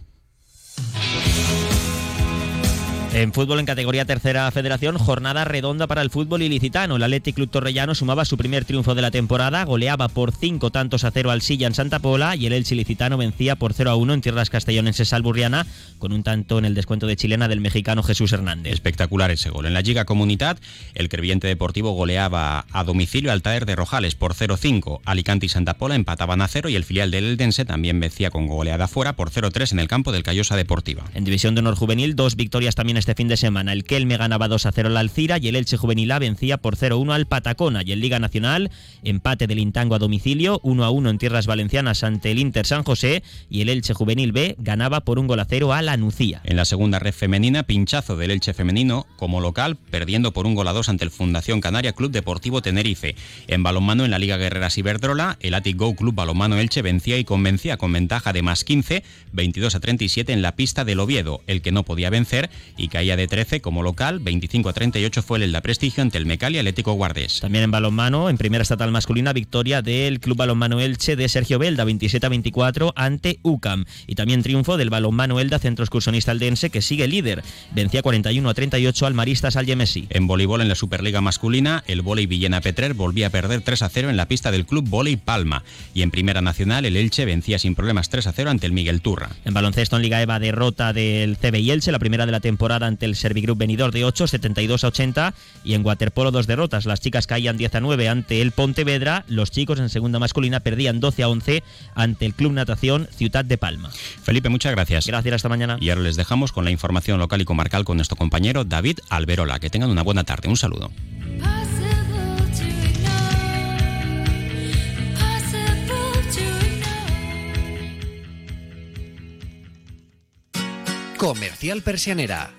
En 3.11 3.33
fútbol 3.33 3.59
en 3.59 3.65
categoría 3.65 4.05
tercera 4.05 4.51
federación, 4.51 4.99
jornada 4.99 5.43
redonda 5.43 5.87
para 5.87 6.03
el 6.03 6.11
fútbol 6.11 6.43
ilicitano. 6.43 6.95
El 6.95 7.03
Athletic 7.03 7.35
Club 7.35 7.49
Torrellano 7.49 7.95
sumaba 7.95 8.23
su 8.23 8.37
primer 8.37 8.65
triunfo 8.65 8.93
de 8.93 9.01
la 9.01 9.09
temporada, 9.09 9.65
goleaba 9.65 10.09
por 10.09 10.31
cinco 10.31 10.69
tantos 10.69 11.03
a 11.03 11.09
cero 11.09 11.31
al 11.31 11.41
Silla 11.41 11.65
en 11.65 11.73
Santa 11.73 11.97
Pola 11.97 12.35
y 12.35 12.45
el 12.45 12.53
Elche 12.53 12.75
ilicitano 12.75 13.17
vencía 13.17 13.55
por 13.55 13.73
0 13.73 13.89
a 13.89 13.95
1 13.95 14.13
en 14.13 14.21
tierras 14.21 14.51
castellonenses 14.51 15.09
Salburriana 15.09 15.65
con 15.97 16.13
un 16.13 16.21
tanto 16.21 16.59
en 16.59 16.65
el 16.65 16.75
descuento 16.75 17.07
de 17.07 17.15
chilena 17.15 17.47
del 17.47 17.61
mexicano 17.61 18.03
Jesús 18.03 18.31
Hernández. 18.31 18.71
Espectacular 18.71 19.31
ese 19.31 19.49
gol. 19.49 19.65
En 19.65 19.73
la 19.73 19.81
Liga 19.81 20.05
Comunidad, 20.05 20.59
el 20.93 21.09
Creviente 21.09 21.47
Deportivo 21.47 21.93
goleaba 21.93 22.67
a 22.71 22.83
domicilio 22.83 23.31
al 23.31 23.41
Taer 23.41 23.65
de 23.65 23.75
Rojales 23.75 24.13
por 24.13 24.35
0-5. 24.35 25.01
Alicante 25.05 25.47
y 25.47 25.49
Santa 25.49 25.73
Pola 25.73 25.95
empataban 25.95 26.41
a 26.41 26.47
cero 26.47 26.69
y 26.69 26.75
el 26.75 26.83
filial 26.83 27.09
del 27.09 27.25
Eldense 27.25 27.65
también 27.65 27.99
vencía 27.99 28.29
con 28.29 28.45
goleada 28.45 28.87
fuera 28.87 29.13
por 29.13 29.31
0-3 29.31 29.71
en 29.71 29.79
el 29.79 29.87
campo 29.87 30.11
del 30.11 30.21
Callosa 30.21 30.55
Deportiva. 30.55 31.05
En 31.15 31.23
División 31.23 31.55
de 31.55 31.61
Honor 31.61 31.75
Juvenil, 31.75 32.15
dos 32.15 32.35
victorias 32.35 32.75
también 32.75 32.99
este 32.99 33.08
fin 33.15 33.27
de 33.27 33.37
semana. 33.37 33.73
El 33.73 33.83
Kelme 33.83 34.17
ganaba 34.17 34.47
2 34.47 34.65
a 34.65 34.71
0 34.71 34.89
al 34.89 34.97
Alcira 34.97 35.37
y 35.37 35.47
el 35.47 35.55
Elche 35.55 35.77
Juvenil 35.77 36.11
A 36.11 36.19
vencía 36.19 36.57
por 36.57 36.75
0-1 36.75 37.13
al 37.13 37.25
Patacona. 37.25 37.81
Y 37.83 37.91
en 37.91 37.99
Liga 37.99 38.19
Nacional, 38.19 38.71
empate 39.03 39.47
del 39.47 39.59
Intango 39.59 39.95
a 39.95 39.99
domicilio, 39.99 40.59
1 40.63 40.83
a 40.83 40.89
1 40.89 41.09
en 41.09 41.17
tierras 41.17 41.47
valencianas 41.47 42.03
ante 42.03 42.31
el 42.31 42.39
Inter 42.39 42.65
San 42.65 42.83
José 42.83 43.23
y 43.49 43.61
el 43.61 43.69
Elche 43.69 43.93
Juvenil 43.93 44.31
B 44.31 44.55
ganaba 44.59 45.01
por 45.01 45.19
un 45.19 45.27
gol 45.27 45.39
a 45.39 45.45
cero 45.45 45.73
a 45.73 45.81
la 45.81 45.97
Nucía. 45.97 46.41
En 46.43 46.57
la 46.57 46.65
segunda 46.65 46.99
red 46.99 47.13
femenina, 47.13 47.63
pinchazo 47.63 48.17
del 48.17 48.31
Elche 48.31 48.53
femenino 48.53 49.07
como 49.15 49.41
local, 49.41 49.77
perdiendo 49.89 50.33
por 50.33 50.45
un 50.45 50.55
gol 50.55 50.67
a 50.67 50.73
dos 50.73 50.89
ante 50.89 51.05
el 51.05 51.11
Fundación 51.11 51.61
Canaria 51.61 51.93
Club 51.93 52.11
Deportivo 52.11 52.61
Tenerife. 52.61 53.15
En 53.47 53.63
balonmano 53.63 54.05
en 54.05 54.11
la 54.11 54.19
Liga 54.19 54.37
Guerreras 54.37 54.77
Iberdrola, 54.77 55.37
el 55.39 55.53
Atic 55.53 55.77
Go 55.77 55.95
Club 55.95 56.15
Balonmano 56.15 56.57
Elche 56.57 56.81
vencía 56.81 57.17
y 57.17 57.23
convencía 57.23 57.77
con 57.77 57.93
ventaja 57.93 58.33
de 58.33 58.41
más 58.41 58.63
15, 58.63 59.03
22 59.31 59.75
a 59.75 59.79
37 59.79 60.33
en 60.33 60.41
la 60.41 60.55
pista 60.55 60.85
del 60.85 60.99
Oviedo, 60.99 61.41
el 61.47 61.61
que 61.61 61.71
no 61.71 61.83
podía 61.83 62.09
vencer 62.09 62.49
y 62.77 62.88
caía 62.89 63.15
de 63.15 63.27
13 63.27 63.61
como 63.61 63.83
local, 63.83 64.19
25 64.19 64.69
a 64.69 64.73
38 64.73 65.21
fue 65.21 65.37
el 65.37 65.43
Elda 65.43 65.61
Prestigio 65.61 66.01
ante 66.01 66.17
el 66.17 66.25
Mecal 66.25 66.55
y 66.55 66.59
Atlético 66.59 66.93
Guardés. 66.93 67.39
También 67.39 67.63
en 67.63 67.71
balonmano, 67.71 68.29
en 68.29 68.37
primera 68.37 68.61
estatal 68.61 68.91
masculina, 68.91 69.33
victoria 69.33 69.81
del 69.81 70.19
Club 70.19 70.37
Balonmano 70.37 70.79
Elche 70.79 71.15
de 71.15 71.29
Sergio 71.29 71.59
Belda, 71.59 71.83
27 71.83 72.25
a 72.25 72.29
24 72.29 72.93
ante 72.95 73.39
UCAM. 73.43 73.85
Y 74.07 74.15
también 74.15 74.43
triunfo 74.43 74.77
del 74.77 74.89
Balonmano 74.89 75.39
Elda, 75.39 75.59
centro 75.59 75.83
excursionista 75.83 76.31
aldense, 76.31 76.69
que 76.69 76.81
sigue 76.81 77.07
líder. 77.07 77.43
Vencía 77.73 78.01
41 78.01 78.49
a 78.49 78.53
38 78.53 79.05
al 79.05 79.13
Maristas 79.13 79.55
al 79.55 79.65
Yemesi. 79.65 80.07
En 80.09 80.27
voleibol 80.27 80.61
en 80.61 80.69
la 80.69 80.75
Superliga 80.75 81.21
masculina, 81.21 81.83
el 81.87 82.01
volei 82.01 82.25
Villena 82.25 82.61
Petrer 82.61 82.93
volvía 82.93 83.27
a 83.27 83.29
perder 83.29 83.61
3 83.61 83.81
a 83.81 83.89
0 83.89 84.09
en 84.09 84.17
la 84.17 84.27
pista 84.27 84.51
del 84.51 84.65
Club 84.65 84.87
Volei 84.87 85.17
Palma. 85.17 85.63
Y 85.93 86.01
en 86.01 86.11
primera 86.11 86.41
nacional, 86.41 86.85
el 86.85 86.95
Elche 86.95 87.25
vencía 87.25 87.59
sin 87.59 87.75
problemas 87.75 88.09
3 88.09 88.27
a 88.27 88.31
0 88.31 88.49
ante 88.49 88.65
el 88.65 88.71
Miguel 88.71 89.01
Turra. 89.01 89.29
En 89.45 89.53
baloncesto 89.53 89.95
en 89.95 90.03
Liga 90.03 90.21
EVA, 90.21 90.39
derrota 90.39 90.93
del 90.93 91.37
CBI 91.37 91.71
Elche, 91.71 91.91
la 91.91 91.99
primera 91.99 92.25
de 92.25 92.31
la 92.31 92.39
temporada 92.39 92.78
ante 92.83 93.05
el 93.05 93.15
Servigroup 93.15 93.57
venidor 93.57 93.91
de 93.91 94.05
8, 94.05 94.27
72 94.27 94.83
a 94.83 94.87
80. 94.87 95.33
Y 95.63 95.73
en 95.73 95.85
waterpolo, 95.85 96.31
dos 96.31 96.47
derrotas. 96.47 96.85
Las 96.85 97.01
chicas 97.01 97.27
caían 97.27 97.57
10 97.57 97.75
a 97.75 97.79
9 97.79 98.09
ante 98.09 98.41
el 98.41 98.51
Pontevedra. 98.51 99.25
Los 99.27 99.51
chicos 99.51 99.79
en 99.79 99.89
segunda 99.89 100.19
masculina 100.19 100.59
perdían 100.59 100.99
12 100.99 101.23
a 101.23 101.29
11 101.29 101.63
ante 101.95 102.25
el 102.25 102.33
Club 102.33 102.53
Natación 102.53 103.07
Ciudad 103.15 103.45
de 103.45 103.57
Palma. 103.57 103.89
Felipe, 104.23 104.49
muchas 104.49 104.71
gracias. 104.71 105.07
Gracias, 105.07 105.35
hasta 105.35 105.49
mañana. 105.49 105.77
Y 105.79 105.89
ahora 105.89 106.01
les 106.01 106.15
dejamos 106.15 106.51
con 106.51 106.65
la 106.65 106.71
información 106.71 107.19
local 107.19 107.41
y 107.41 107.45
comarcal 107.45 107.85
con 107.85 107.97
nuestro 107.97 108.17
compañero 108.17 108.63
David 108.63 108.99
Alberola. 109.09 109.59
Que 109.59 109.69
tengan 109.69 109.89
una 109.89 110.03
buena 110.03 110.23
tarde. 110.23 110.49
Un 110.49 110.57
saludo. 110.57 110.91
Comercial 121.19 121.81
Persianera. 121.81 122.58